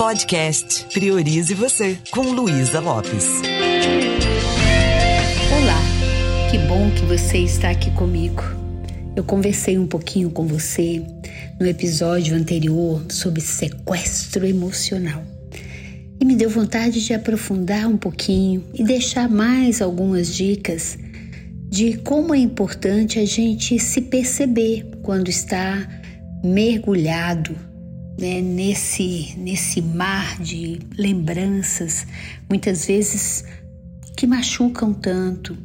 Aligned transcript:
Podcast 0.00 0.86
Priorize 0.94 1.52
Você, 1.52 1.98
com 2.10 2.22
Luísa 2.22 2.80
Lopes. 2.80 3.26
Olá, 5.52 5.78
que 6.50 6.56
bom 6.56 6.90
que 6.92 7.04
você 7.04 7.36
está 7.36 7.68
aqui 7.68 7.90
comigo. 7.90 8.42
Eu 9.14 9.22
conversei 9.22 9.76
um 9.76 9.86
pouquinho 9.86 10.30
com 10.30 10.46
você 10.46 11.04
no 11.60 11.66
episódio 11.66 12.34
anterior 12.34 13.04
sobre 13.10 13.42
sequestro 13.42 14.46
emocional. 14.46 15.22
E 16.18 16.24
me 16.24 16.34
deu 16.34 16.48
vontade 16.48 17.04
de 17.04 17.12
aprofundar 17.12 17.86
um 17.86 17.98
pouquinho 17.98 18.64
e 18.72 18.82
deixar 18.82 19.28
mais 19.28 19.82
algumas 19.82 20.34
dicas 20.34 20.96
de 21.68 21.98
como 21.98 22.34
é 22.34 22.38
importante 22.38 23.18
a 23.18 23.26
gente 23.26 23.78
se 23.78 24.00
perceber 24.00 24.92
quando 25.02 25.28
está 25.28 25.86
mergulhado 26.42 27.54
né, 28.18 28.40
nesse, 28.40 29.34
nesse 29.36 29.80
mar 29.80 30.38
de 30.40 30.78
lembranças, 30.96 32.06
muitas 32.48 32.86
vezes 32.86 33.44
que 34.16 34.26
machucam 34.26 34.92
tanto. 34.92 35.56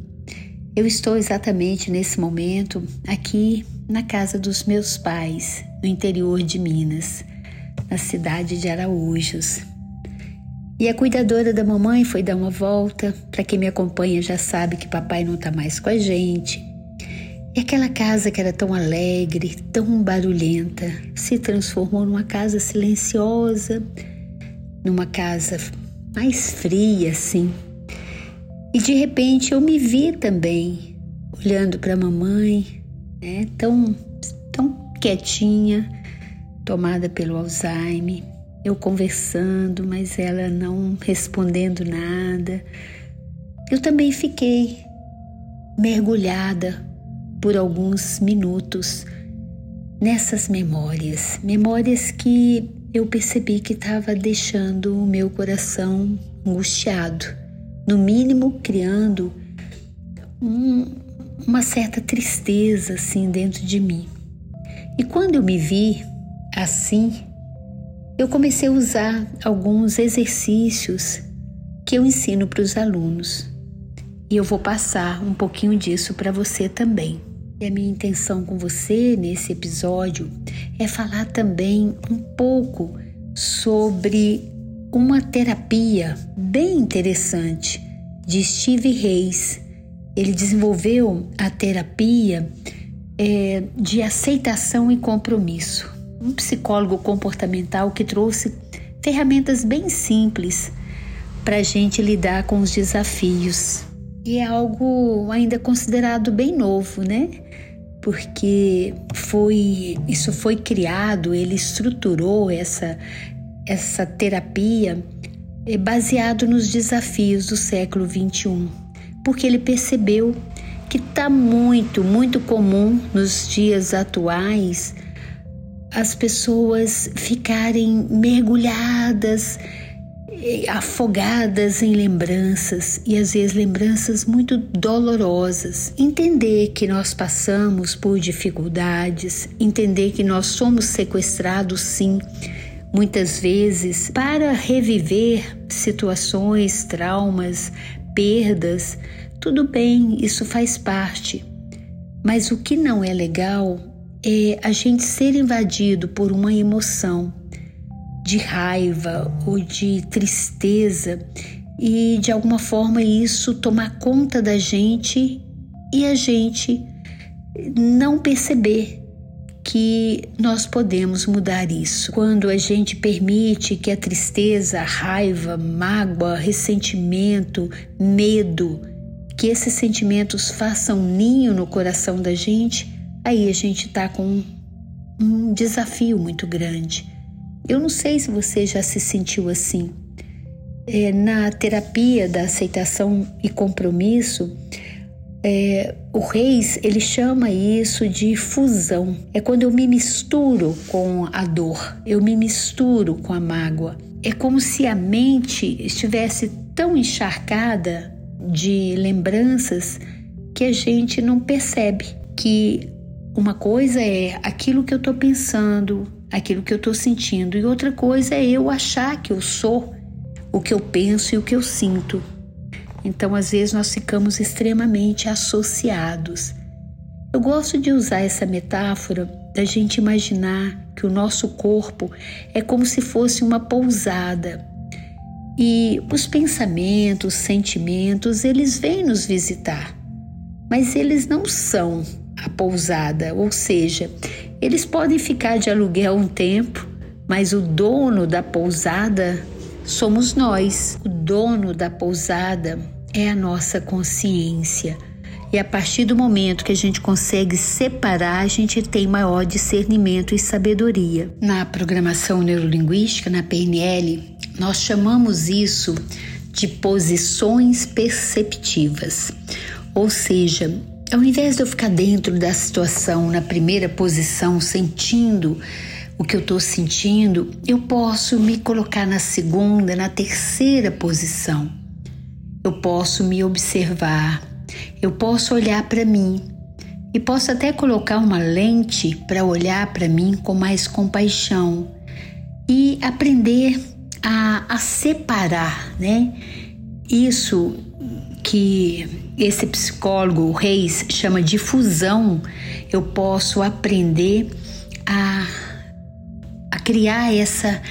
Eu 0.75 0.85
estou 0.85 1.15
exatamente 1.15 1.89
nesse 1.89 2.19
momento 2.19 2.83
aqui 3.07 3.65
na 3.87 4.03
casa 4.03 4.37
dos 4.37 4.63
meus 4.63 4.97
pais, 4.97 5.63
no 5.81 5.87
interior 5.87 6.41
de 6.41 6.59
Minas, 6.59 7.23
na 7.89 7.97
cidade 7.97 8.59
de 8.59 8.67
Araújos. 8.67 9.61
E 10.77 10.89
a 10.89 10.93
cuidadora 10.93 11.53
da 11.53 11.63
mamãe 11.63 12.03
foi 12.03 12.21
dar 12.21 12.35
uma 12.35 12.49
volta. 12.49 13.13
Para 13.31 13.45
quem 13.45 13.57
me 13.57 13.67
acompanha 13.67 14.21
já 14.21 14.37
sabe 14.37 14.75
que 14.75 14.87
papai 14.87 15.23
não 15.23 15.35
está 15.35 15.49
mais 15.49 15.79
com 15.79 15.89
a 15.89 15.97
gente. 15.97 16.61
E 17.55 17.61
aquela 17.61 17.87
casa 17.87 18.29
que 18.29 18.41
era 18.41 18.51
tão 18.51 18.73
alegre, 18.73 19.55
tão 19.71 20.03
barulhenta, 20.03 20.91
se 21.15 21.39
transformou 21.39 22.05
numa 22.05 22.23
casa 22.23 22.59
silenciosa, 22.59 23.81
numa 24.83 25.05
casa 25.05 25.57
mais 26.13 26.51
fria, 26.51 27.11
assim. 27.11 27.53
E 28.73 28.79
de 28.79 28.93
repente 28.93 29.53
eu 29.53 29.61
me 29.61 29.79
vi 29.79 30.11
também 30.11 30.97
olhando 31.39 31.79
para 31.79 31.93
a 31.93 31.97
mamãe, 31.97 32.83
né, 33.21 33.47
tão, 33.57 33.95
tão 34.51 34.91
quietinha, 34.99 35.89
tomada 36.65 37.07
pelo 37.07 37.37
Alzheimer 37.37 38.35
eu 38.65 38.75
conversando, 38.75 39.85
mas 39.85 40.17
ela 40.17 40.49
não 40.49 40.97
respondendo 40.99 41.85
nada. 41.85 42.65
Eu 43.69 43.79
também 43.79 44.11
fiquei 44.11 44.79
mergulhada 45.77 46.83
por 47.45 47.55
alguns 47.55 48.19
minutos 48.19 49.05
nessas 50.01 50.49
memórias, 50.49 51.39
memórias 51.43 52.09
que 52.09 52.67
eu 52.91 53.05
percebi 53.05 53.59
que 53.59 53.73
estava 53.73 54.15
deixando 54.15 54.97
o 54.97 55.05
meu 55.05 55.29
coração 55.29 56.17
angustiado, 56.43 57.23
no 57.87 57.99
mínimo 57.99 58.59
criando 58.63 59.31
um, 60.41 60.87
uma 61.45 61.61
certa 61.61 62.01
tristeza 62.01 62.95
assim 62.95 63.29
dentro 63.29 63.63
de 63.63 63.79
mim. 63.79 64.09
E 64.97 65.03
quando 65.03 65.35
eu 65.35 65.43
me 65.43 65.59
vi 65.59 66.03
assim, 66.55 67.13
eu 68.17 68.27
comecei 68.27 68.69
a 68.69 68.71
usar 68.71 69.31
alguns 69.43 69.99
exercícios 69.99 71.21
que 71.85 71.95
eu 71.95 72.03
ensino 72.03 72.47
para 72.47 72.63
os 72.63 72.75
alunos 72.75 73.47
e 74.31 74.35
eu 74.35 74.43
vou 74.43 74.57
passar 74.57 75.23
um 75.23 75.35
pouquinho 75.35 75.77
disso 75.77 76.15
para 76.15 76.31
você 76.31 76.67
também. 76.67 77.21
E 77.59 77.65
a 77.65 77.71
minha 77.71 77.89
intenção 77.89 78.43
com 78.43 78.57
você 78.57 79.15
nesse 79.15 79.51
episódio 79.51 80.29
é 80.77 80.87
falar 80.87 81.25
também 81.25 81.95
um 82.09 82.17
pouco 82.17 82.97
sobre 83.33 84.51
uma 84.91 85.21
terapia 85.21 86.17
bem 86.35 86.77
interessante 86.77 87.81
de 88.25 88.43
Steve 88.43 88.91
Reis. 88.91 89.61
Ele 90.15 90.33
desenvolveu 90.33 91.29
a 91.37 91.49
terapia 91.49 92.51
é, 93.17 93.63
de 93.77 94.01
aceitação 94.01 94.91
e 94.91 94.97
compromisso 94.97 95.95
um 96.25 96.31
psicólogo 96.31 96.97
comportamental 96.97 97.91
que 97.91 98.03
trouxe 98.03 98.53
ferramentas 99.01 99.63
bem 99.63 99.89
simples 99.89 100.71
para 101.43 101.57
a 101.57 101.63
gente 101.63 102.01
lidar 102.01 102.43
com 102.43 102.59
os 102.59 102.71
desafios. 102.71 103.83
E 104.25 104.39
é 104.39 104.45
algo 104.45 105.31
ainda 105.31 105.59
considerado 105.59 106.31
bem 106.31 106.55
novo, 106.55 107.03
né? 107.03 107.29
Porque 108.01 108.93
foi 109.13 109.95
isso 110.07 110.33
foi 110.33 110.55
criado, 110.55 111.33
ele 111.33 111.55
estruturou 111.55 112.49
essa 112.49 112.97
essa 113.67 114.05
terapia 114.05 115.03
é 115.65 115.77
baseado 115.77 116.47
nos 116.47 116.69
desafios 116.69 117.47
do 117.47 117.57
século 117.57 118.05
21, 118.05 118.69
porque 119.23 119.47
ele 119.47 119.57
percebeu 119.57 120.35
que 120.87 120.97
está 120.97 121.29
muito, 121.29 122.03
muito 122.03 122.39
comum 122.39 122.99
nos 123.13 123.47
dias 123.47 123.93
atuais 123.93 124.93
as 125.91 126.13
pessoas 126.13 127.09
ficarem 127.15 128.05
mergulhadas, 128.09 129.57
afogadas 130.69 131.83
em 131.83 131.93
lembranças 131.93 132.99
e 133.05 133.17
às 133.17 133.33
vezes 133.33 133.53
lembranças 133.53 134.25
muito 134.25 134.57
dolorosas. 134.57 135.93
Entender 135.97 136.69
que 136.69 136.87
nós 136.87 137.13
passamos 137.13 137.95
por 137.95 138.19
dificuldades, 138.19 139.47
entender 139.59 140.11
que 140.11 140.23
nós 140.23 140.47
somos 140.47 140.85
sequestrados 140.85 141.81
sim, 141.81 142.19
muitas 142.93 143.39
vezes 143.39 144.09
para 144.09 144.51
reviver 144.51 145.57
situações, 145.69 146.83
traumas, 146.85 147.71
perdas. 148.15 148.97
Tudo 149.39 149.67
bem, 149.67 150.17
isso 150.21 150.43
faz 150.43 150.77
parte. 150.77 151.45
Mas 152.23 152.49
o 152.49 152.57
que 152.57 152.75
não 152.75 153.03
é 153.03 153.13
legal 153.13 153.79
é 154.25 154.59
a 154.63 154.71
gente 154.71 155.03
ser 155.03 155.35
invadido 155.35 156.07
por 156.07 156.31
uma 156.31 156.51
emoção 156.51 157.31
de 158.25 158.37
raiva 158.39 159.31
ou 159.45 159.59
de 159.59 160.01
tristeza 160.09 161.19
e 161.79 162.17
de 162.19 162.31
alguma 162.31 162.57
forma 162.57 163.03
isso 163.03 163.53
tomar 163.53 163.99
conta 163.99 164.41
da 164.41 164.57
gente 164.57 165.39
e 165.93 166.05
a 166.05 166.15
gente 166.15 166.83
não 167.77 168.17
perceber 168.17 168.99
que 169.63 170.23
nós 170.39 170.65
podemos 170.65 171.27
mudar 171.27 171.71
isso. 171.71 172.11
Quando 172.11 172.49
a 172.49 172.57
gente 172.57 172.95
permite 172.95 173.75
que 173.75 173.91
a 173.91 173.97
tristeza, 173.97 174.81
a 174.81 174.83
raiva, 174.83 175.55
mágoa, 175.55 176.35
ressentimento, 176.35 177.69
medo, 177.99 178.81
que 179.37 179.47
esses 179.47 179.73
sentimentos 179.73 180.49
façam 180.49 181.01
ninho 181.01 181.53
no 181.53 181.67
coração 181.67 182.19
da 182.19 182.33
gente, 182.33 182.91
aí 183.23 183.47
a 183.47 183.53
gente 183.53 183.87
está 183.87 184.09
com 184.09 184.43
um 185.21 185.53
desafio 185.53 186.17
muito 186.17 186.47
grande. 186.47 187.14
Eu 187.67 187.79
não 187.79 187.89
sei 187.89 188.19
se 188.19 188.29
você 188.29 188.65
já 188.65 188.83
se 188.83 188.99
sentiu 188.99 189.49
assim. 189.49 189.91
É, 190.87 191.11
na 191.11 191.51
terapia 191.51 192.29
da 192.29 192.41
aceitação 192.41 193.27
e 193.43 193.49
compromisso, 193.49 194.55
é, 195.43 195.95
o 196.13 196.19
Reis 196.19 196.79
ele 196.83 196.99
chama 196.99 197.49
isso 197.49 198.07
de 198.07 198.35
fusão. 198.35 199.15
É 199.33 199.41
quando 199.41 199.63
eu 199.63 199.71
me 199.71 199.87
misturo 199.87 200.77
com 200.87 201.27
a 201.31 201.45
dor, 201.45 201.97
eu 202.05 202.21
me 202.21 202.35
misturo 202.35 203.15
com 203.15 203.33
a 203.33 203.39
mágoa. 203.39 203.97
É 204.21 204.31
como 204.31 204.59
se 204.59 204.85
a 204.85 204.93
mente 204.93 205.77
estivesse 205.79 206.51
tão 206.75 206.95
encharcada 206.95 208.13
de 208.51 208.95
lembranças 208.95 209.99
que 210.53 210.63
a 210.63 210.71
gente 210.71 211.21
não 211.21 211.39
percebe 211.39 212.05
que 212.35 212.89
uma 213.35 213.53
coisa 213.53 214.01
é 214.01 214.39
aquilo 214.43 214.83
que 214.83 214.93
eu 214.93 214.97
estou 214.97 215.13
pensando, 215.13 216.07
aquilo 216.35 216.61
que 216.61 216.73
eu 216.73 216.77
estou 216.77 216.93
sentindo, 216.93 217.57
e 217.57 217.65
outra 217.65 217.91
coisa 217.91 218.35
é 218.35 218.45
eu 218.45 218.69
achar 218.69 219.21
que 219.21 219.31
eu 219.31 219.41
sou 219.41 219.95
o 220.51 220.59
que 220.59 220.73
eu 220.73 220.79
penso 220.79 221.33
e 221.33 221.37
o 221.37 221.41
que 221.41 221.55
eu 221.55 221.61
sinto. 221.61 222.21
Então, 223.03 223.33
às 223.33 223.51
vezes, 223.51 223.73
nós 223.73 223.93
ficamos 223.93 224.39
extremamente 224.39 225.29
associados. 225.29 226.53
Eu 227.33 227.39
gosto 227.39 227.77
de 227.77 227.91
usar 227.91 228.19
essa 228.19 228.45
metáfora 228.45 229.25
da 229.55 229.63
gente 229.63 229.97
imaginar 229.97 230.91
que 230.95 231.05
o 231.05 231.09
nosso 231.09 231.49
corpo 231.49 232.11
é 232.53 232.61
como 232.61 232.85
se 232.85 232.99
fosse 232.99 233.43
uma 233.43 233.59
pousada. 233.59 234.65
E 235.57 236.01
os 236.11 236.27
pensamentos, 236.27 237.33
sentimentos, 237.33 238.43
eles 238.43 238.77
vêm 238.77 239.05
nos 239.05 239.25
visitar, 239.25 239.97
mas 240.69 240.97
eles 240.97 241.27
não 241.27 241.45
são 241.45 242.03
a 242.43 242.49
pousada, 242.49 243.33
ou 243.33 243.51
seja, 243.51 244.09
eles 244.61 244.85
podem 244.85 245.19
ficar 245.19 245.57
de 245.57 245.69
aluguel 245.69 246.15
um 246.15 246.27
tempo, 246.27 246.87
mas 247.27 247.53
o 247.53 247.61
dono 247.61 248.25
da 248.25 248.41
pousada 248.41 249.43
somos 249.83 250.33
nós. 250.33 250.99
O 251.05 251.09
dono 251.09 251.73
da 251.73 251.89
pousada 251.89 252.79
é 253.13 253.29
a 253.29 253.35
nossa 253.35 253.79
consciência, 253.79 254.97
E 255.53 255.59
a 255.59 255.63
partir 255.63 256.03
do 256.03 256.17
momento 256.17 256.65
que 256.65 256.71
a 256.73 256.75
gente 256.75 256.99
consegue 256.99 257.55
separar, 257.55 258.41
a 258.41 258.47
gente 258.47 258.81
tem 258.81 259.07
maior 259.07 259.45
discernimento 259.45 260.35
e 260.35 260.39
sabedoria. 260.39 261.33
Na 261.39 261.65
programação 261.65 262.41
neurolinguística, 262.41 263.29
na 263.29 263.41
PNL, 263.41 264.21
nós 264.59 264.81
chamamos 264.81 265.47
isso 265.47 265.95
de 266.51 266.67
posições 266.67 267.85
perceptivas. 267.85 269.31
Ou 269.93 270.09
seja, 270.09 270.73
ao 271.11 271.23
invés 271.23 271.55
de 271.55 271.61
eu 271.61 271.67
ficar 271.67 271.89
dentro 271.89 272.37
da 272.37 272.53
situação 272.53 273.29
na 273.29 273.41
primeira 273.41 273.87
posição, 273.87 274.59
sentindo 274.59 275.59
o 276.17 276.23
que 276.23 276.35
eu 276.35 276.39
estou 276.39 276.59
sentindo, 276.59 277.51
eu 277.67 277.79
posso 277.79 278.39
me 278.39 278.57
colocar 278.57 279.05
na 279.05 279.19
segunda, 279.19 279.95
na 279.95 280.09
terceira 280.09 280.89
posição. 280.89 281.69
Eu 282.63 282.73
posso 282.79 283.23
me 283.23 283.43
observar, 283.43 284.41
eu 285.01 285.11
posso 285.11 285.53
olhar 285.53 285.87
para 285.87 286.05
mim 286.05 286.41
e 287.13 287.19
posso 287.19 287.51
até 287.51 287.71
colocar 287.71 288.17
uma 288.17 288.39
lente 288.39 289.15
para 289.27 289.43
olhar 289.43 289.93
para 289.93 290.07
mim 290.07 290.35
com 290.41 290.53
mais 290.53 290.87
compaixão 290.87 291.91
e 292.67 292.97
aprender 293.01 293.79
a, 294.23 294.65
a 294.67 294.77
separar, 294.77 295.93
né? 295.99 296.33
Isso 297.09 297.75
que 298.45 299.33
esse 299.37 299.65
psicólogo 299.65 300.51
Reis 300.51 301.03
chama 301.09 301.41
de 301.41 301.57
fusão, 301.57 302.41
eu 302.93 303.01
posso 303.01 303.63
aprender 303.63 304.51
a, 305.05 305.47
a 306.71 306.79
criar 306.79 307.33
essa 307.33 307.81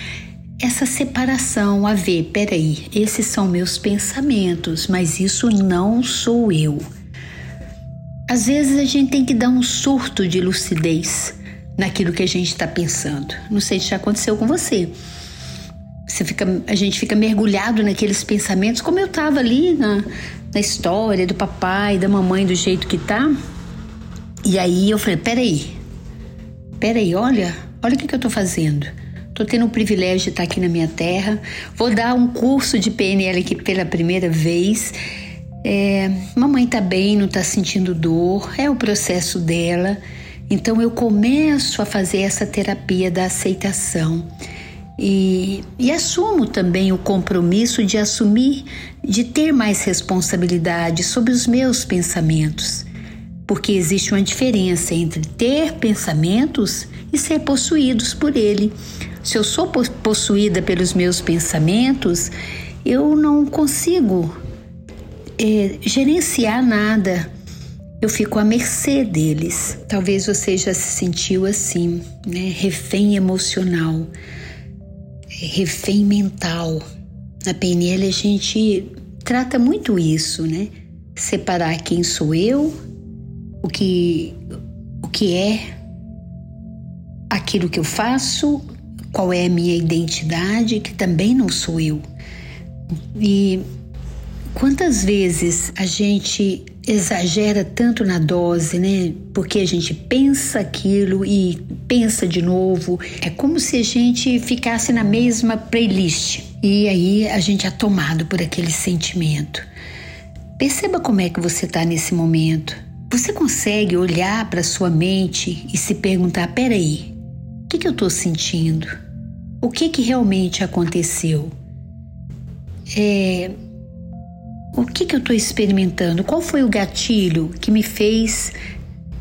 essa 0.62 0.86
separação, 0.86 1.84
a 1.84 1.94
ver, 1.94 2.30
peraí, 2.32 2.86
esses 2.94 3.26
são 3.26 3.46
meus 3.46 3.76
pensamentos, 3.76 4.86
mas 4.86 5.18
isso 5.20 5.50
não 5.50 6.02
sou 6.02 6.50
eu. 6.50 6.78
Às 8.30 8.46
vezes 8.46 8.78
a 8.78 8.84
gente 8.84 9.10
tem 9.10 9.24
que 9.24 9.34
dar 9.34 9.48
um 9.48 9.62
surto 9.62 10.26
de 10.26 10.40
lucidez 10.40 11.34
naquilo 11.76 12.12
que 12.12 12.22
a 12.22 12.28
gente 12.28 12.48
está 12.48 12.66
pensando. 12.66 13.34
Não 13.50 13.60
sei 13.60 13.78
se 13.80 13.88
já 13.88 13.96
aconteceu 13.96 14.36
com 14.36 14.46
você. 14.46 14.88
Você 16.06 16.24
fica, 16.24 16.46
a 16.66 16.74
gente 16.74 16.98
fica 16.98 17.16
mergulhado 17.16 17.82
naqueles 17.82 18.22
pensamentos, 18.22 18.80
como 18.82 18.98
eu 18.98 19.06
estava 19.06 19.40
ali 19.40 19.74
na, 19.74 20.04
na 20.52 20.60
história 20.60 21.26
do 21.26 21.34
papai, 21.34 21.98
da 21.98 22.08
mamãe, 22.08 22.44
do 22.44 22.54
jeito 22.54 22.86
que 22.86 22.98
tá. 22.98 23.34
E 24.44 24.58
aí 24.58 24.90
eu 24.90 24.98
falei: 24.98 25.16
peraí, 25.16 25.76
peraí, 26.78 27.14
olha, 27.14 27.56
olha 27.82 27.94
o 27.94 27.98
que, 27.98 28.06
que 28.06 28.14
eu 28.14 28.18
tô 28.18 28.28
fazendo. 28.28 28.86
Tô 29.34 29.44
tendo 29.44 29.66
o 29.66 29.68
privilégio 29.68 30.24
de 30.24 30.28
estar 30.30 30.44
tá 30.44 30.48
aqui 30.48 30.60
na 30.60 30.68
minha 30.68 30.86
terra. 30.86 31.40
Vou 31.74 31.92
dar 31.92 32.14
um 32.14 32.28
curso 32.28 32.78
de 32.78 32.90
PNL 32.90 33.40
aqui 33.40 33.56
pela 33.56 33.84
primeira 33.84 34.30
vez. 34.30 34.92
É, 35.64 36.10
mamãe 36.36 36.66
tá 36.66 36.80
bem, 36.80 37.16
não 37.16 37.26
tá 37.26 37.42
sentindo 37.42 37.94
dor, 37.94 38.54
é 38.56 38.70
o 38.70 38.76
processo 38.76 39.40
dela. 39.40 39.98
Então 40.48 40.80
eu 40.80 40.90
começo 40.90 41.82
a 41.82 41.86
fazer 41.86 42.18
essa 42.18 42.46
terapia 42.46 43.10
da 43.10 43.24
aceitação. 43.24 44.24
E, 44.98 45.64
e, 45.76 45.90
assumo 45.90 46.46
também 46.46 46.92
o 46.92 46.98
compromisso 46.98 47.84
de 47.84 47.98
assumir, 47.98 48.64
de 49.02 49.24
ter 49.24 49.52
mais 49.52 49.82
responsabilidade 49.82 51.02
sobre 51.02 51.32
os 51.32 51.48
meus 51.48 51.84
pensamentos, 51.84 52.86
porque 53.44 53.72
existe 53.72 54.12
uma 54.12 54.22
diferença 54.22 54.94
entre 54.94 55.20
ter 55.20 55.72
pensamentos 55.74 56.86
e 57.12 57.18
ser 57.18 57.40
possuídos 57.40 58.14
por 58.14 58.36
ele. 58.36 58.72
Se 59.22 59.36
eu 59.36 59.42
sou 59.42 59.66
possuída 59.66 60.62
pelos 60.62 60.94
meus 60.94 61.20
pensamentos, 61.20 62.30
eu 62.86 63.16
não 63.16 63.44
consigo 63.46 64.32
é, 65.36 65.76
gerenciar 65.80 66.64
nada. 66.64 67.32
Eu 68.00 68.08
fico 68.08 68.38
à 68.38 68.44
mercê 68.44 69.02
deles. 69.02 69.78
Talvez 69.88 70.26
você 70.26 70.56
já 70.56 70.74
se 70.74 70.98
sentiu 70.98 71.46
assim, 71.46 72.02
né? 72.26 72.52
Refém 72.54 73.16
emocional 73.16 74.06
refém 75.40 76.04
mental. 76.04 76.80
Na 77.44 77.52
PNL 77.52 78.06
a 78.06 78.10
gente 78.10 78.86
trata 79.24 79.58
muito 79.58 79.98
isso, 79.98 80.46
né? 80.46 80.68
Separar 81.16 81.82
quem 81.82 82.02
sou 82.02 82.34
eu, 82.34 82.74
o 83.62 83.68
que, 83.68 84.34
o 85.02 85.08
que 85.08 85.34
é 85.34 85.76
aquilo 87.30 87.68
que 87.68 87.78
eu 87.78 87.84
faço, 87.84 88.62
qual 89.12 89.32
é 89.32 89.46
a 89.46 89.48
minha 89.48 89.76
identidade, 89.76 90.80
que 90.80 90.94
também 90.94 91.34
não 91.34 91.48
sou 91.48 91.80
eu. 91.80 92.00
E 93.16 93.60
quantas 94.54 95.04
vezes 95.04 95.72
a 95.76 95.86
gente 95.86 96.64
exagera 96.86 97.64
tanto 97.64 98.04
na 98.04 98.18
dose, 98.18 98.78
né? 98.78 99.12
Porque 99.32 99.60
a 99.60 99.66
gente 99.66 99.94
pensa 99.94 100.60
aquilo 100.60 101.24
e 101.24 101.56
pensa 101.88 102.26
de 102.26 102.42
novo. 102.42 103.00
É 103.20 103.30
como 103.30 103.58
se 103.58 103.78
a 103.78 103.82
gente 103.82 104.38
ficasse 104.38 104.92
na 104.92 105.04
mesma 105.04 105.56
playlist 105.56 106.40
e 106.62 106.88
aí 106.88 107.28
a 107.28 107.40
gente 107.40 107.66
é 107.66 107.70
tomado 107.70 108.26
por 108.26 108.40
aquele 108.40 108.70
sentimento. 108.70 109.66
Perceba 110.58 111.00
como 111.00 111.20
é 111.20 111.28
que 111.28 111.40
você 111.40 111.66
está 111.66 111.84
nesse 111.84 112.14
momento. 112.14 112.76
Você 113.10 113.32
consegue 113.32 113.96
olhar 113.96 114.48
para 114.50 114.62
sua 114.62 114.90
mente 114.90 115.66
e 115.72 115.76
se 115.76 115.96
perguntar: 115.96 116.48
peraí, 116.54 117.14
o 117.64 117.68
que, 117.68 117.78
que 117.78 117.86
eu 117.86 117.92
estou 117.92 118.10
sentindo? 118.10 118.86
O 119.60 119.70
que, 119.70 119.88
que 119.88 120.02
realmente 120.02 120.62
aconteceu? 120.62 121.50
É, 122.96 123.50
o 124.76 124.84
que, 124.84 125.06
que 125.06 125.14
eu 125.14 125.20
estou 125.20 125.34
experimentando? 125.34 126.24
Qual 126.24 126.40
foi 126.40 126.62
o 126.62 126.68
gatilho 126.68 127.50
que 127.60 127.70
me 127.70 127.82
fez 127.82 128.52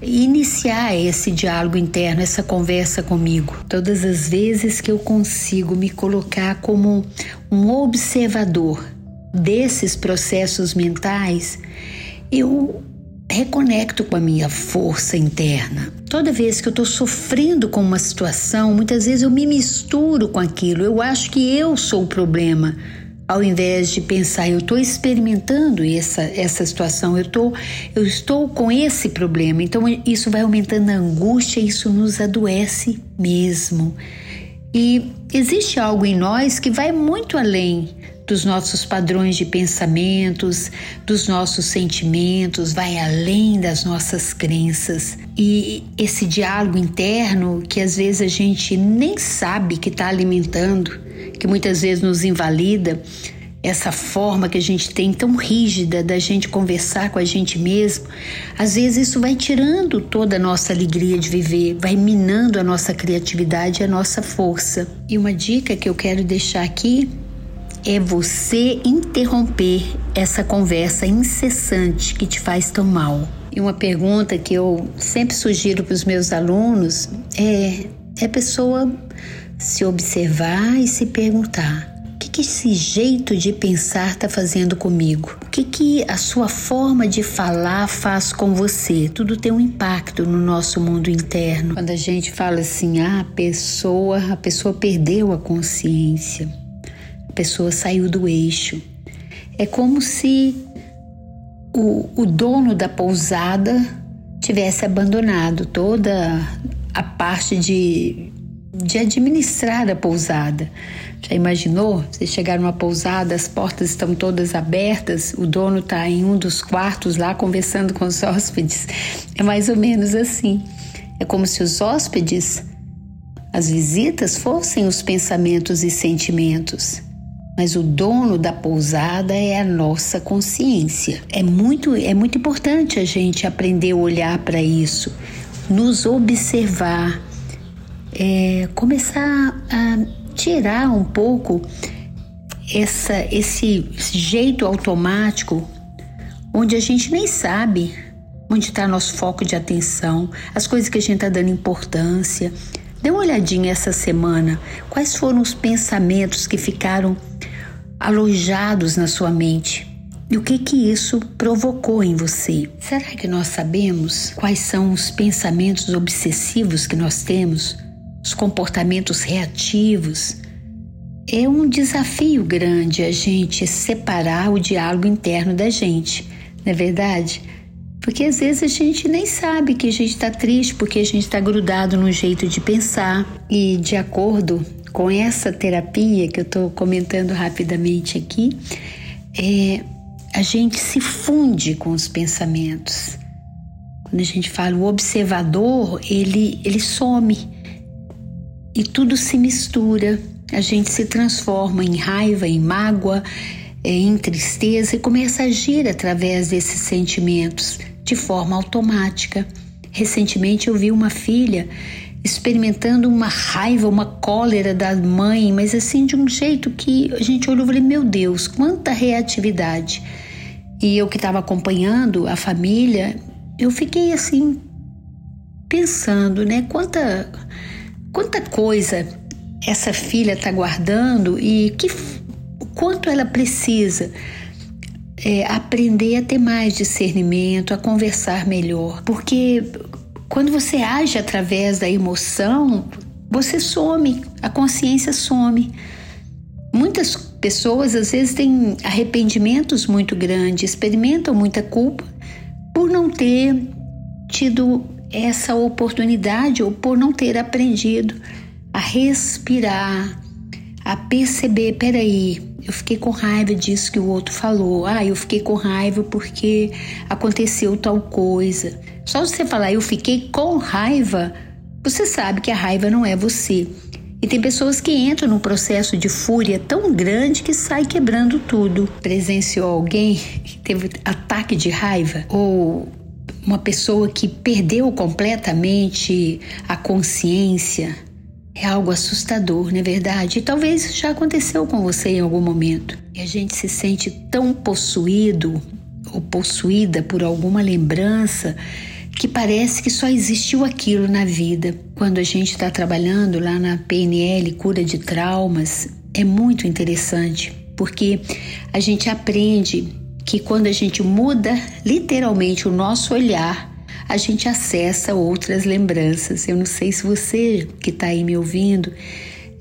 iniciar 0.02 0.96
esse 0.96 1.32
diálogo 1.32 1.78
interno, 1.78 2.22
essa 2.22 2.42
conversa 2.42 3.04
comigo? 3.04 3.56
Todas 3.70 4.04
as 4.04 4.28
vezes 4.30 4.82
que 4.82 4.92
eu 4.92 4.98
consigo 4.98 5.76
me 5.76 5.90
colocar 5.90 6.56
como 6.56 7.06
um 7.52 7.70
observador 7.70 8.84
desses 9.34 9.96
processos 9.96 10.74
mentais, 10.74 11.60
eu 12.32 12.84
reconecto 13.30 14.04
com 14.04 14.16
a 14.16 14.20
minha 14.20 14.50
força 14.50 15.16
interna. 15.16 15.94
Toda 16.10 16.32
vez 16.32 16.62
que 16.62 16.68
eu 16.68 16.72
estou 16.72 16.86
sofrendo 16.86 17.70
com 17.70 17.82
uma 17.82 17.98
situação, 17.98 18.74
muitas 18.74 19.06
vezes 19.06 19.22
eu 19.22 19.32
me 19.32 19.46
misturo 19.46 20.30
com 20.30 20.40
aquilo. 20.40 20.84
Eu 20.84 21.02
acho 21.02 21.32
que 21.32 21.58
eu 21.58 21.76
sou 21.78 22.04
o 22.04 22.08
problema 22.08 22.76
ao 23.34 23.42
invés 23.42 23.90
de 23.90 24.00
pensar 24.00 24.48
eu 24.48 24.60
estou 24.60 24.78
experimentando 24.78 25.84
essa, 25.84 26.22
essa 26.22 26.64
situação, 26.64 27.18
eu, 27.18 27.26
tô, 27.26 27.52
eu 27.96 28.06
estou 28.06 28.48
com 28.48 28.72
esse 28.72 29.10
problema. 29.10 29.64
Então 29.64 29.84
isso 30.06 30.30
vai 30.30 30.42
aumentando 30.42 30.92
a 30.92 30.94
angústia, 30.94 31.60
isso 31.60 31.90
nos 31.90 32.22
adoece 32.22 33.02
mesmo. 33.18 33.96
E 34.72 35.12
existe 35.34 35.80
algo 35.80 36.06
em 36.06 36.16
nós 36.16 36.60
que 36.60 36.70
vai 36.70 36.92
muito 36.92 37.36
além 37.36 37.90
dos 38.28 38.46
nossos 38.46 38.86
padrões 38.86 39.36
de 39.36 39.46
pensamentos, 39.46 40.72
dos 41.06 41.28
nossos 41.28 41.66
sentimentos, 41.66 42.72
vai 42.72 43.00
além 43.00 43.60
das 43.60 43.84
nossas 43.84 44.32
crenças. 44.32 45.18
E 45.36 45.84
esse 45.98 46.28
diálogo 46.28 46.78
interno 46.78 47.64
que 47.68 47.82
às 47.82 47.98
vezes 47.98 48.22
a 48.22 48.28
gente 48.28 48.78
nem 48.78 49.18
sabe 49.18 49.78
que 49.78 49.90
está 49.90 50.08
alimentando, 50.08 51.00
que 51.40 51.48
muitas 51.48 51.82
vezes 51.82 52.04
nos 52.04 52.24
invalida, 52.24 53.02
essa 53.64 53.94
forma 53.94 54.50
que 54.50 54.58
a 54.58 54.62
gente 54.62 54.94
tem 54.94 55.14
tão 55.14 55.38
rígida 55.38 56.04
da 56.04 56.20
gente 56.20 56.50
conversar 56.50 57.10
com 57.12 57.18
a 57.18 57.24
gente 57.24 57.58
mesmo, 57.58 58.06
às 58.60 58.76
vezes 58.76 59.08
isso 59.08 59.22
vai 59.22 59.36
tirando 59.36 60.02
toda 60.02 60.36
a 60.36 60.40
nossa 60.40 60.74
alegria 60.74 61.18
de 61.18 61.30
viver, 61.30 61.78
vai 61.80 61.96
minando 61.96 62.60
a 62.60 62.64
nossa 62.64 62.94
criatividade 62.94 63.82
e 63.82 63.86
a 63.86 63.88
nossa 63.88 64.22
força. 64.22 64.86
E 65.10 65.18
uma 65.18 65.34
dica 65.34 65.78
que 65.78 65.88
eu 65.88 65.96
quero 65.96 66.26
deixar 66.26 66.64
aqui 66.64 67.10
é 67.86 68.00
você 68.00 68.82
interromper 68.84 69.84
essa 70.14 70.44
conversa 70.44 71.06
incessante 71.06 72.16
que 72.16 72.26
te 72.26 72.42
faz 72.42 72.70
tão 72.70 72.84
mal. 72.84 73.28
E 73.56 73.62
uma 73.62 73.74
pergunta 73.74 74.38
que 74.38 74.54
eu 74.54 74.90
sempre 74.98 75.36
sugiro 75.36 75.84
para 75.84 75.94
os 75.94 76.04
meus 76.04 76.34
alunos 76.34 77.10
é, 77.38 77.86
é 78.20 78.28
pessoa 78.28 78.92
se 79.58 79.86
observar 79.86 80.78
e 80.78 80.88
se 80.88 81.08
perguntar: 81.08 81.94
o 82.14 82.18
que, 82.18 82.30
que 82.30 82.42
esse 82.42 82.74
jeito 82.74 83.36
de 83.36 83.54
pensar 83.54 84.12
está 84.12 84.30
fazendo 84.30 84.76
comigo? 84.76 85.38
O 85.46 85.50
que, 85.50 85.64
que 85.64 86.06
a 86.08 86.18
sua 86.18 86.48
forma 86.48 87.08
de 87.08 87.24
falar 87.24 87.88
faz 87.88 88.32
com 88.32 88.54
você? 88.54 89.10
Tudo 89.10 89.38
tem 89.38 89.52
um 89.52 89.60
impacto 89.60 90.26
no 90.26 90.38
nosso 90.38 90.80
mundo 90.80 91.10
interno. 91.10 91.74
Quando 91.74 91.90
a 91.90 91.96
gente 91.96 92.32
fala 92.32 92.62
assim, 92.62 93.02
ah, 93.02 93.22
a 93.22 93.36
pessoa, 93.36 94.34
a 94.34 94.38
pessoa 94.38 94.74
perdeu 94.74 95.32
a 95.32 95.38
consciência, 95.38 96.48
a 97.30 97.34
pessoa 97.34 97.72
saiu 97.72 98.10
do 98.10 98.28
eixo. 98.28 98.82
É 99.58 99.66
como 99.66 100.02
se 100.02 100.56
o, 101.74 102.10
o 102.16 102.26
dono 102.26 102.76
da 102.76 102.88
pousada 102.88 103.82
tivesse 104.40 104.86
abandonado 104.86 105.66
toda 105.66 106.40
a 106.94 107.02
parte 107.02 107.58
de 107.58 108.33
de 108.74 108.98
administrar 108.98 109.88
a 109.88 109.96
pousada. 109.96 110.70
Já 111.22 111.36
imaginou? 111.36 112.04
Você 112.12 112.26
chegar 112.26 112.60
numa 112.60 112.74
pousada, 112.74 113.36
as 113.36 113.48
portas 113.48 113.92
estão 113.92 114.16
todas 114.16 114.56
abertas, 114.56 115.34
o 115.38 115.46
dono 115.46 115.80
está 115.80 116.10
em 116.10 116.26
um 116.26 116.36
dos 116.38 116.62
quartos 116.62 117.16
lá 117.16 117.36
conversando 117.36 117.94
com 117.94 118.06
os 118.06 118.22
hóspedes. 118.24 118.88
É 119.38 119.44
mais 119.44 119.70
ou 119.70 119.76
menos 119.76 120.16
assim. 120.16 120.64
É 121.20 121.26
como 121.26 121.46
se 121.46 121.62
os 121.62 121.80
hóspedes, 121.82 122.64
as 123.54 123.70
visitas, 123.70 124.38
fossem 124.38 124.88
os 124.88 125.04
pensamentos 125.04 125.84
e 125.84 125.92
sentimentos. 125.92 127.02
Mas 127.56 127.76
o 127.76 127.84
dono 127.84 128.40
da 128.40 128.52
pousada 128.52 129.36
é 129.36 129.62
a 129.62 129.64
nossa 129.64 130.20
consciência. 130.20 131.22
É 131.32 131.44
muito, 131.44 131.96
é 131.96 132.16
muito 132.16 132.40
importante 132.40 133.00
a 133.00 133.06
gente 133.06 133.46
aprender 133.46 133.92
a 133.92 133.96
olhar 133.96 134.40
para 134.40 134.60
isso, 134.60 135.14
nos 135.70 136.08
observar, 136.08 137.22
é, 138.16 138.68
começar 138.76 139.56
a 139.70 140.34
tirar 140.36 140.90
um 140.90 141.04
pouco 141.04 141.62
essa, 142.74 143.28
esse 143.32 143.90
jeito 143.98 144.66
automático 144.66 145.68
onde 146.54 146.76
a 146.76 146.80
gente 146.80 147.12
nem 147.12 147.28
sabe 147.28 147.94
onde 148.50 148.66
está 148.66 148.88
nosso 148.88 149.16
foco 149.16 149.44
de 149.44 149.56
atenção, 149.56 150.30
as 150.54 150.68
coisas 150.68 150.88
que 150.88 150.98
a 150.98 151.02
gente 151.02 151.16
está 151.16 151.30
dando 151.30 151.50
importância. 151.50 152.54
Dê 153.02 153.10
uma 153.10 153.20
olhadinha 153.20 153.72
essa 153.72 153.92
semana. 153.92 154.60
Quais 154.90 155.16
foram 155.16 155.42
os 155.42 155.54
pensamentos 155.54 156.46
que 156.46 156.58
ficaram 156.58 157.18
alojados 158.00 158.96
na 158.96 159.08
sua 159.08 159.32
mente? 159.32 159.90
E 160.30 160.38
o 160.38 160.42
que 160.42 160.58
que 160.58 160.92
isso 160.92 161.20
provocou 161.38 162.04
em 162.04 162.16
você? 162.16 162.70
Será 162.80 163.02
que 163.02 163.28
nós 163.28 163.48
sabemos 163.48 164.32
quais 164.36 164.60
são 164.60 164.94
os 164.94 165.12
pensamentos 165.12 165.90
obsessivos 165.90 166.88
que 166.88 166.96
nós 166.96 167.24
temos? 167.24 167.78
Os 168.24 168.34
comportamentos 168.34 169.22
reativos. 169.22 170.38
É 171.30 171.48
um 171.48 171.68
desafio 171.68 172.44
grande 172.44 173.04
a 173.04 173.12
gente 173.12 173.68
separar 173.68 174.52
o 174.52 174.60
diálogo 174.60 175.08
interno 175.08 175.54
da 175.54 175.70
gente, 175.70 176.28
não 176.66 176.72
é 176.72 176.76
verdade? 176.76 177.42
Porque 178.02 178.26
às 178.26 178.40
vezes 178.40 178.64
a 178.64 178.68
gente 178.68 179.08
nem 179.08 179.26
sabe 179.26 179.76
que 179.76 179.88
a 179.88 179.92
gente 179.92 180.10
está 180.10 180.30
triste 180.30 180.76
porque 180.76 181.00
a 181.00 181.06
gente 181.06 181.24
está 181.24 181.40
grudado 181.40 181.96
num 181.96 182.12
jeito 182.12 182.46
de 182.50 182.60
pensar. 182.60 183.26
E 183.50 183.78
de 183.78 183.96
acordo 183.96 184.64
com 184.92 185.10
essa 185.10 185.54
terapia 185.54 186.28
que 186.28 186.42
eu 186.42 186.44
estou 186.44 186.70
comentando 186.70 187.32
rapidamente 187.32 188.18
aqui, 188.18 188.50
é, 189.38 189.82
a 190.36 190.42
gente 190.42 190.78
se 190.78 191.00
funde 191.00 191.76
com 191.76 191.92
os 191.92 192.10
pensamentos. 192.10 193.18
Quando 194.04 194.20
a 194.20 194.26
gente 194.26 194.50
fala 194.50 194.76
o 194.76 194.84
observador, 194.84 196.02
ele, 196.10 196.60
ele 196.66 196.82
some 196.82 197.48
e 198.76 198.84
tudo 198.84 199.16
se 199.16 199.38
mistura. 199.38 200.20
A 200.52 200.62
gente 200.62 200.92
se 200.92 201.06
transforma 201.06 201.84
em 201.84 201.96
raiva, 201.96 202.48
em 202.48 202.60
mágoa, 202.60 203.24
é, 203.84 203.92
em 203.92 204.18
tristeza 204.18 204.96
e 204.96 205.00
começa 205.00 205.44
a 205.44 205.46
agir 205.46 205.88
através 205.88 206.50
desses 206.50 206.82
sentimentos 206.82 207.80
de 208.04 208.16
forma 208.16 208.56
automática. 208.56 209.48
Recentemente 209.92 210.68
eu 210.68 210.76
vi 210.76 210.92
uma 210.92 211.10
filha 211.10 211.68
experimentando 212.24 213.10
uma 213.10 213.28
raiva, 213.28 213.88
uma 213.90 214.06
cólera 214.06 214.74
da 214.74 214.96
mãe, 214.96 215.52
mas 215.52 215.76
assim 215.76 216.06
de 216.06 216.16
um 216.16 216.28
jeito 216.28 216.72
que 216.72 217.14
a 217.14 217.22
gente 217.22 217.50
olhou 217.50 217.66
e 217.66 217.68
falei: 217.68 217.82
meu 217.82 218.04
Deus, 218.04 218.48
quanta 218.48 218.92
reatividade. 218.92 220.02
E 220.82 220.98
eu 220.98 221.08
que 221.08 221.18
estava 221.18 221.40
acompanhando 221.40 222.28
a 222.28 222.36
família, 222.36 223.16
eu 223.60 223.70
fiquei 223.70 224.14
assim 224.14 224.60
pensando, 225.68 226.46
né? 226.46 226.66
Quanta 226.70 227.30
quanta 228.14 228.40
coisa 228.42 229.06
essa 229.66 229.92
filha 229.92 230.34
está 230.34 230.52
guardando 230.52 231.40
e 231.40 231.72
que, 231.72 231.88
quanto 232.76 233.10
ela 233.10 233.26
precisa 233.26 234.12
é, 235.18 235.46
aprender 235.46 236.18
a 236.18 236.22
ter 236.22 236.38
mais 236.38 236.76
discernimento, 236.76 237.74
a 237.74 237.78
conversar 237.78 238.46
melhor. 238.46 239.02
Porque 239.04 239.64
quando 240.30 240.52
você 240.52 240.78
age 240.78 241.18
através 241.18 241.80
da 241.80 241.90
emoção, 241.90 242.86
você 243.30 243.60
some, 243.60 244.24
a 244.42 244.50
consciência 244.50 245.12
some. 245.12 245.72
Muitas 246.74 247.16
pessoas 247.16 247.96
às 247.96 248.12
vezes 248.12 248.36
têm 248.36 248.78
arrependimentos 248.84 249.88
muito 249.88 250.16
grandes, 250.16 250.72
experimentam 250.72 251.34
muita 251.34 251.64
culpa 251.64 252.04
por 252.74 252.90
não 252.90 253.10
ter 253.10 253.70
tido 254.30 254.84
essa 255.14 255.54
oportunidade 255.54 256.64
ou 256.64 256.72
por 256.72 256.98
não 256.98 257.14
ter 257.14 257.38
aprendido 257.38 258.16
a 258.74 258.80
respirar, 258.80 260.20
a 260.84 260.98
perceber, 260.98 261.74
peraí, 261.74 262.42
eu 262.66 262.74
fiquei 262.74 262.98
com 262.98 263.12
raiva 263.12 263.54
disso 263.54 263.92
que 263.92 264.00
o 264.00 264.08
outro 264.08 264.34
falou. 264.34 264.86
Ah, 264.86 265.06
eu 265.06 265.16
fiquei 265.16 265.40
com 265.40 265.54
raiva 265.54 266.04
porque 266.04 266.72
aconteceu 267.10 267.78
tal 267.78 268.02
coisa. 268.02 268.80
Só 269.06 269.22
você 269.22 269.46
falar 269.46 269.72
eu 269.72 269.82
fiquei 269.82 270.30
com 270.32 270.58
raiva, 270.58 271.34
você 271.84 272.06
sabe 272.06 272.42
que 272.42 272.50
a 272.50 272.56
raiva 272.56 272.90
não 272.90 273.06
é 273.06 273.16
você. 273.16 273.68
E 274.22 274.28
tem 274.28 274.40
pessoas 274.40 274.80
que 274.80 274.92
entram 274.92 275.28
num 275.28 275.40
processo 275.40 275.98
de 275.98 276.08
fúria 276.08 276.58
tão 276.58 276.94
grande 276.94 277.44
que 277.44 277.54
sai 277.54 277.86
quebrando 277.86 278.40
tudo. 278.40 278.88
Presenciou 279.02 279.70
alguém 279.70 280.16
que 280.16 280.58
teve 280.60 280.90
ataque 281.04 281.58
de 281.58 281.70
raiva 281.70 282.24
ou 282.30 282.88
uma 283.46 283.58
pessoa 283.58 284.10
que 284.10 284.28
perdeu 284.28 284.92
completamente 284.92 286.40
a 286.68 286.76
consciência. 286.76 287.96
É 288.56 288.68
algo 288.68 288.92
assustador, 288.92 289.72
não 289.72 289.80
é 289.80 289.84
verdade? 289.84 290.40
E 290.40 290.42
talvez 290.42 290.96
já 290.96 291.10
aconteceu 291.10 291.66
com 291.66 291.82
você 291.82 292.10
em 292.10 292.20
algum 292.20 292.42
momento. 292.42 292.98
E 293.14 293.22
a 293.22 293.26
gente 293.26 293.56
se 293.56 293.68
sente 293.68 294.12
tão 294.32 294.54
possuído 294.54 295.62
ou 296.14 296.22
possuída 296.22 297.02
por 297.02 297.24
alguma 297.24 297.62
lembrança 297.62 298.56
que 299.18 299.28
parece 299.28 299.82
que 299.82 299.90
só 299.90 300.08
existiu 300.08 300.64
aquilo 300.64 301.08
na 301.08 301.26
vida. 301.26 301.76
Quando 301.96 302.20
a 302.20 302.24
gente 302.24 302.52
está 302.52 302.70
trabalhando 302.70 303.40
lá 303.40 303.58
na 303.60 303.78
PNL, 303.78 304.52
cura 304.54 304.84
de 304.84 305.00
traumas, 305.00 305.88
é 306.14 306.24
muito 306.24 306.68
interessante, 306.68 307.54
porque 307.76 308.22
a 308.72 308.80
gente 308.80 309.10
aprende 309.10 310.03
que 310.26 310.40
quando 310.40 310.68
a 310.68 310.72
gente 310.72 311.04
muda 311.04 311.54
literalmente 311.86 312.68
o 312.68 312.72
nosso 312.72 313.14
olhar, 313.14 313.72
a 314.08 314.18
gente 314.18 314.48
acessa 314.48 315.14
outras 315.14 315.66
lembranças. 315.66 316.48
Eu 316.48 316.56
não 316.56 316.66
sei 316.66 316.92
se 316.92 317.04
você 317.04 317.68
que 317.80 317.90
está 317.90 318.08
aí 318.08 318.24
me 318.24 318.38
ouvindo 318.38 318.92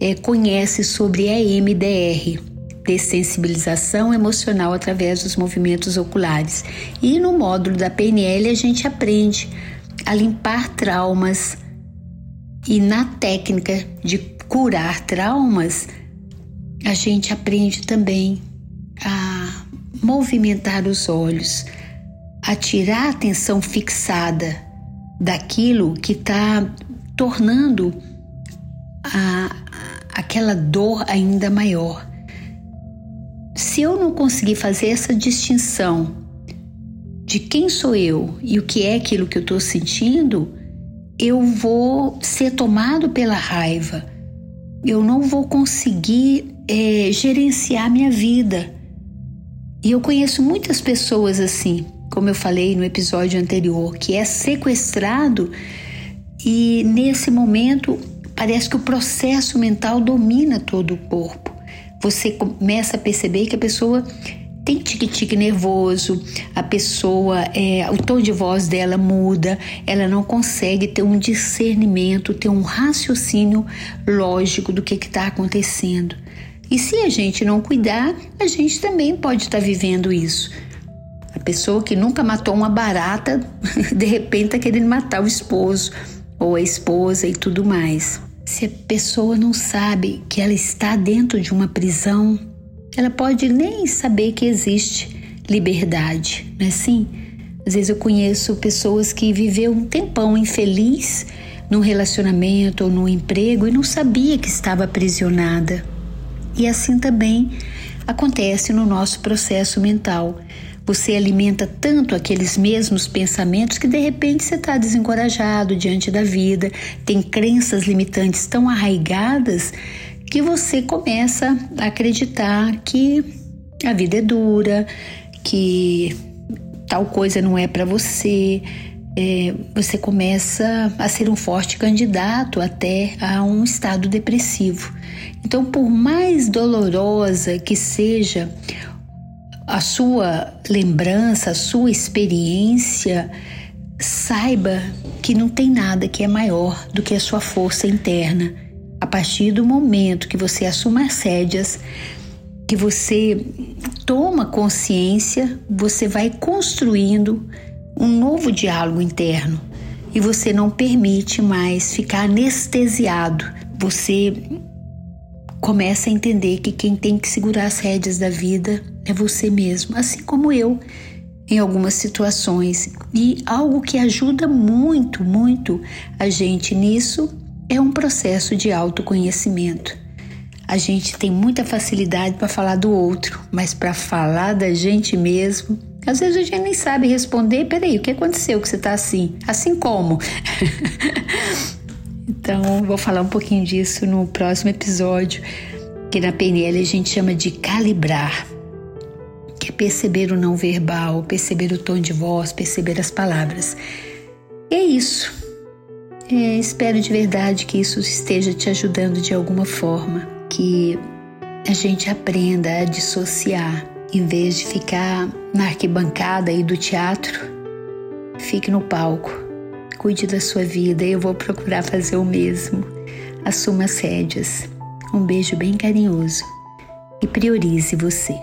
é, 0.00 0.14
conhece 0.14 0.82
sobre 0.82 1.28
EMDR, 1.28 2.40
dessensibilização 2.84 4.12
emocional 4.12 4.72
através 4.72 5.22
dos 5.22 5.36
movimentos 5.36 5.96
oculares. 5.96 6.64
E 7.00 7.20
no 7.20 7.38
módulo 7.38 7.76
da 7.76 7.88
PNL 7.88 8.48
a 8.48 8.54
gente 8.54 8.86
aprende 8.86 9.48
a 10.04 10.14
limpar 10.14 10.68
traumas 10.70 11.56
e 12.66 12.80
na 12.80 13.04
técnica 13.04 13.84
de 14.02 14.18
curar 14.48 15.00
traumas 15.06 15.88
a 16.84 16.94
gente 16.94 17.32
aprende 17.32 17.82
também 17.82 18.42
a 19.00 19.31
movimentar 20.02 20.86
os 20.86 21.08
olhos, 21.08 21.64
a 22.42 22.56
tirar 22.56 23.06
a 23.06 23.10
atenção 23.10 23.62
fixada 23.62 24.56
daquilo 25.20 25.94
que 25.94 26.12
está 26.12 26.68
tornando 27.16 27.94
a, 29.04 29.54
aquela 30.12 30.54
dor 30.54 31.04
ainda 31.08 31.48
maior. 31.48 32.06
Se 33.54 33.82
eu 33.82 33.98
não 33.98 34.12
conseguir 34.12 34.56
fazer 34.56 34.88
essa 34.88 35.14
distinção 35.14 36.16
de 37.24 37.38
quem 37.38 37.68
sou 37.68 37.94
eu 37.94 38.36
e 38.42 38.58
o 38.58 38.62
que 38.62 38.82
é 38.82 38.96
aquilo 38.96 39.26
que 39.26 39.38
eu 39.38 39.42
estou 39.42 39.60
sentindo, 39.60 40.52
eu 41.18 41.40
vou 41.40 42.18
ser 42.20 42.50
tomado 42.52 43.10
pela 43.10 43.34
raiva. 43.34 44.04
Eu 44.84 45.04
não 45.04 45.22
vou 45.22 45.46
conseguir 45.46 46.56
é, 46.66 47.10
gerenciar 47.12 47.90
minha 47.90 48.10
vida. 48.10 48.74
E 49.84 49.90
eu 49.90 50.00
conheço 50.00 50.40
muitas 50.42 50.80
pessoas 50.80 51.40
assim, 51.40 51.86
como 52.10 52.28
eu 52.28 52.34
falei 52.34 52.76
no 52.76 52.84
episódio 52.84 53.40
anterior, 53.40 53.98
que 53.98 54.14
é 54.14 54.24
sequestrado 54.24 55.50
e 56.44 56.84
nesse 56.84 57.30
momento 57.30 57.98
parece 58.36 58.68
que 58.68 58.76
o 58.76 58.80
processo 58.80 59.58
mental 59.58 60.00
domina 60.00 60.60
todo 60.60 60.94
o 60.94 60.98
corpo. 60.98 61.52
Você 62.00 62.32
começa 62.32 62.96
a 62.96 62.98
perceber 62.98 63.46
que 63.46 63.56
a 63.56 63.58
pessoa 63.58 64.04
tem 64.64 64.78
tique-tique 64.78 65.34
nervoso, 65.34 66.22
a 66.54 66.62
pessoa, 66.62 67.40
é, 67.52 67.88
o 67.90 67.96
tom 67.96 68.20
de 68.20 68.30
voz 68.30 68.68
dela 68.68 68.96
muda, 68.96 69.58
ela 69.84 70.06
não 70.06 70.22
consegue 70.22 70.86
ter 70.86 71.02
um 71.02 71.18
discernimento, 71.18 72.32
ter 72.34 72.48
um 72.48 72.62
raciocínio 72.62 73.66
lógico 74.06 74.72
do 74.72 74.80
que 74.80 74.94
está 74.94 75.26
acontecendo. 75.26 76.14
E 76.70 76.78
se 76.78 76.96
a 76.96 77.08
gente 77.08 77.44
não 77.44 77.60
cuidar, 77.60 78.14
a 78.40 78.46
gente 78.46 78.80
também 78.80 79.16
pode 79.16 79.44
estar 79.44 79.58
tá 79.58 79.64
vivendo 79.64 80.12
isso. 80.12 80.50
A 81.34 81.38
pessoa 81.38 81.82
que 81.82 81.96
nunca 81.96 82.22
matou 82.22 82.54
uma 82.54 82.68
barata, 82.68 83.40
de 83.94 84.06
repente 84.06 84.44
está 84.46 84.58
querendo 84.58 84.86
matar 84.86 85.22
o 85.22 85.26
esposo 85.26 85.92
ou 86.38 86.56
a 86.56 86.60
esposa 86.60 87.26
e 87.26 87.32
tudo 87.32 87.64
mais. 87.64 88.20
Se 88.44 88.66
a 88.66 88.68
pessoa 88.68 89.36
não 89.36 89.52
sabe 89.52 90.22
que 90.28 90.40
ela 90.40 90.52
está 90.52 90.96
dentro 90.96 91.40
de 91.40 91.52
uma 91.52 91.68
prisão, 91.68 92.38
ela 92.96 93.10
pode 93.10 93.48
nem 93.48 93.86
saber 93.86 94.32
que 94.32 94.44
existe 94.44 95.40
liberdade, 95.48 96.52
não 96.58 96.66
é 96.66 96.68
assim? 96.68 97.06
Às 97.66 97.74
vezes 97.74 97.90
eu 97.90 97.96
conheço 97.96 98.56
pessoas 98.56 99.12
que 99.12 99.32
viveu 99.32 99.72
um 99.72 99.84
tempão 99.84 100.36
infeliz 100.36 101.26
num 101.70 101.80
relacionamento 101.80 102.84
ou 102.84 102.90
num 102.90 103.08
emprego 103.08 103.66
e 103.66 103.70
não 103.70 103.82
sabia 103.82 104.36
que 104.36 104.48
estava 104.48 104.84
aprisionada. 104.84 105.84
E 106.56 106.66
assim 106.66 106.98
também 106.98 107.50
acontece 108.06 108.72
no 108.72 108.84
nosso 108.84 109.20
processo 109.20 109.80
mental. 109.80 110.38
Você 110.84 111.14
alimenta 111.14 111.66
tanto 111.66 112.14
aqueles 112.14 112.56
mesmos 112.56 113.06
pensamentos 113.06 113.78
que 113.78 113.86
de 113.86 113.98
repente 113.98 114.44
você 114.44 114.56
está 114.56 114.76
desencorajado 114.76 115.76
diante 115.76 116.10
da 116.10 116.24
vida, 116.24 116.70
tem 117.04 117.22
crenças 117.22 117.84
limitantes 117.84 118.46
tão 118.46 118.68
arraigadas 118.68 119.72
que 120.26 120.42
você 120.42 120.82
começa 120.82 121.56
a 121.78 121.86
acreditar 121.86 122.80
que 122.84 123.24
a 123.84 123.92
vida 123.92 124.18
é 124.18 124.22
dura, 124.22 124.86
que 125.44 126.16
tal 126.88 127.06
coisa 127.06 127.40
não 127.40 127.56
é 127.56 127.68
para 127.68 127.84
você. 127.84 128.62
É, 129.16 129.54
você 129.74 129.98
começa 129.98 130.92
a 130.98 131.08
ser 131.08 131.28
um 131.28 131.36
forte 131.36 131.76
candidato 131.76 132.60
até 132.60 133.14
a 133.20 133.42
um 133.42 133.62
estado 133.62 134.08
depressivo. 134.08 134.94
Então, 135.44 135.64
por 135.64 135.88
mais 135.90 136.48
dolorosa 136.48 137.58
que 137.58 137.76
seja 137.76 138.50
a 139.66 139.80
sua 139.80 140.54
lembrança, 140.68 141.50
a 141.50 141.54
sua 141.54 141.90
experiência, 141.90 143.30
saiba 143.98 144.82
que 145.20 145.34
não 145.34 145.48
tem 145.48 145.70
nada 145.70 146.08
que 146.08 146.24
é 146.24 146.28
maior 146.28 146.86
do 146.92 147.02
que 147.02 147.14
a 147.14 147.20
sua 147.20 147.40
força 147.40 147.86
interna. 147.86 148.52
A 149.00 149.06
partir 149.06 149.52
do 149.52 149.64
momento 149.64 150.28
que 150.28 150.36
você 150.36 150.64
assume 150.64 151.02
as 151.02 151.20
rédeas, 151.20 151.80
que 152.68 152.76
você 152.76 153.44
toma 154.06 154.46
consciência, 154.46 155.60
você 155.68 156.08
vai 156.08 156.30
construindo 156.30 157.48
um 158.02 158.08
novo 158.08 158.50
diálogo 158.50 159.00
interno 159.00 159.60
e 160.12 160.18
você 160.18 160.52
não 160.52 160.68
permite 160.68 161.40
mais 161.40 161.94
ficar 161.94 162.24
anestesiado. 162.24 163.44
Você 163.78 164.34
começa 165.60 166.10
a 166.10 166.12
entender 166.12 166.58
que 166.58 166.72
quem 166.72 166.96
tem 166.96 167.16
que 167.16 167.28
segurar 167.28 167.66
as 167.66 167.78
rédeas 167.78 168.18
da 168.18 168.28
vida 168.28 168.82
é 169.04 169.12
você 169.12 169.48
mesmo, 169.48 169.96
assim 169.96 170.24
como 170.24 170.52
eu 170.52 170.80
em 171.48 171.58
algumas 171.60 171.94
situações. 171.94 172.92
E 173.14 173.40
algo 173.46 173.80
que 173.80 173.96
ajuda 173.96 174.48
muito, 174.48 175.22
muito 175.22 175.80
a 176.18 176.28
gente 176.28 176.74
nisso 176.74 177.32
é 177.68 177.80
um 177.80 177.92
processo 177.92 178.56
de 178.56 178.72
autoconhecimento. 178.72 179.96
A 180.66 180.76
gente 180.76 181.16
tem 181.16 181.30
muita 181.30 181.64
facilidade 181.64 182.34
para 182.34 182.48
falar 182.48 182.76
do 182.76 182.90
outro, 182.90 183.40
mas 183.52 183.72
para 183.72 183.94
falar 183.94 184.54
da 184.54 184.74
gente 184.74 185.16
mesmo, 185.16 185.78
às 186.06 186.20
vezes 186.20 186.36
a 186.36 186.42
gente 186.42 186.58
nem 186.58 186.74
sabe 186.74 187.06
responder. 187.06 187.66
Peraí, 187.66 187.96
o 187.96 188.00
que 188.00 188.10
aconteceu 188.10 188.60
que 188.60 188.68
você 188.68 188.76
está 188.76 188.92
assim? 188.92 189.36
Assim 189.46 189.76
como? 189.76 190.18
Então, 192.28 192.82
vou 192.84 192.96
falar 192.96 193.20
um 193.20 193.28
pouquinho 193.28 193.64
disso 193.64 194.06
no 194.06 194.26
próximo 194.26 194.70
episódio, 194.70 195.42
que 196.10 196.20
na 196.20 196.32
PNL 196.32 196.78
a 196.80 196.84
gente 196.84 197.10
chama 197.10 197.34
de 197.34 197.50
calibrar, 197.50 198.46
que 199.58 199.70
é 199.70 199.72
perceber 199.72 200.30
o 200.32 200.36
não 200.36 200.56
verbal, 200.56 201.24
perceber 201.24 201.72
o 201.72 201.78
tom 201.78 202.00
de 202.00 202.12
voz, 202.12 202.52
perceber 202.52 202.98
as 203.00 203.10
palavras. 203.10 203.76
E 204.70 204.74
é 204.74 204.82
isso. 204.82 205.32
É, 206.30 206.56
espero 206.56 207.00
de 207.00 207.10
verdade 207.10 207.66
que 207.66 207.78
isso 207.78 208.00
esteja 208.00 208.54
te 208.54 208.70
ajudando 208.70 209.20
de 209.20 209.34
alguma 209.34 209.64
forma, 209.64 210.26
que 210.48 210.98
a 211.68 211.72
gente 211.72 212.08
aprenda 212.08 212.70
a 212.78 212.84
dissociar, 212.84 213.84
em 214.12 214.26
vez 214.26 214.58
de 214.58 214.66
ficar 214.66 215.28
na 215.54 215.64
arquibancada 215.64 216.50
aí 216.50 216.62
do 216.62 216.76
teatro, 216.76 217.40
fique 218.38 218.70
no 218.70 218.80
palco 218.80 219.42
Cuide 220.02 220.26
da 220.26 220.40
sua 220.40 220.64
vida 220.64 221.04
e 221.04 221.12
eu 221.12 221.20
vou 221.20 221.32
procurar 221.32 221.84
fazer 221.84 222.16
o 222.16 222.24
mesmo. 222.24 222.84
Assuma 223.44 223.84
as 223.84 224.00
rédeas. 224.00 224.68
Um 225.14 225.24
beijo 225.24 225.54
bem 225.54 225.74
carinhoso 225.74 226.42
e 227.22 227.26
priorize 227.28 227.94
você. 227.94 228.34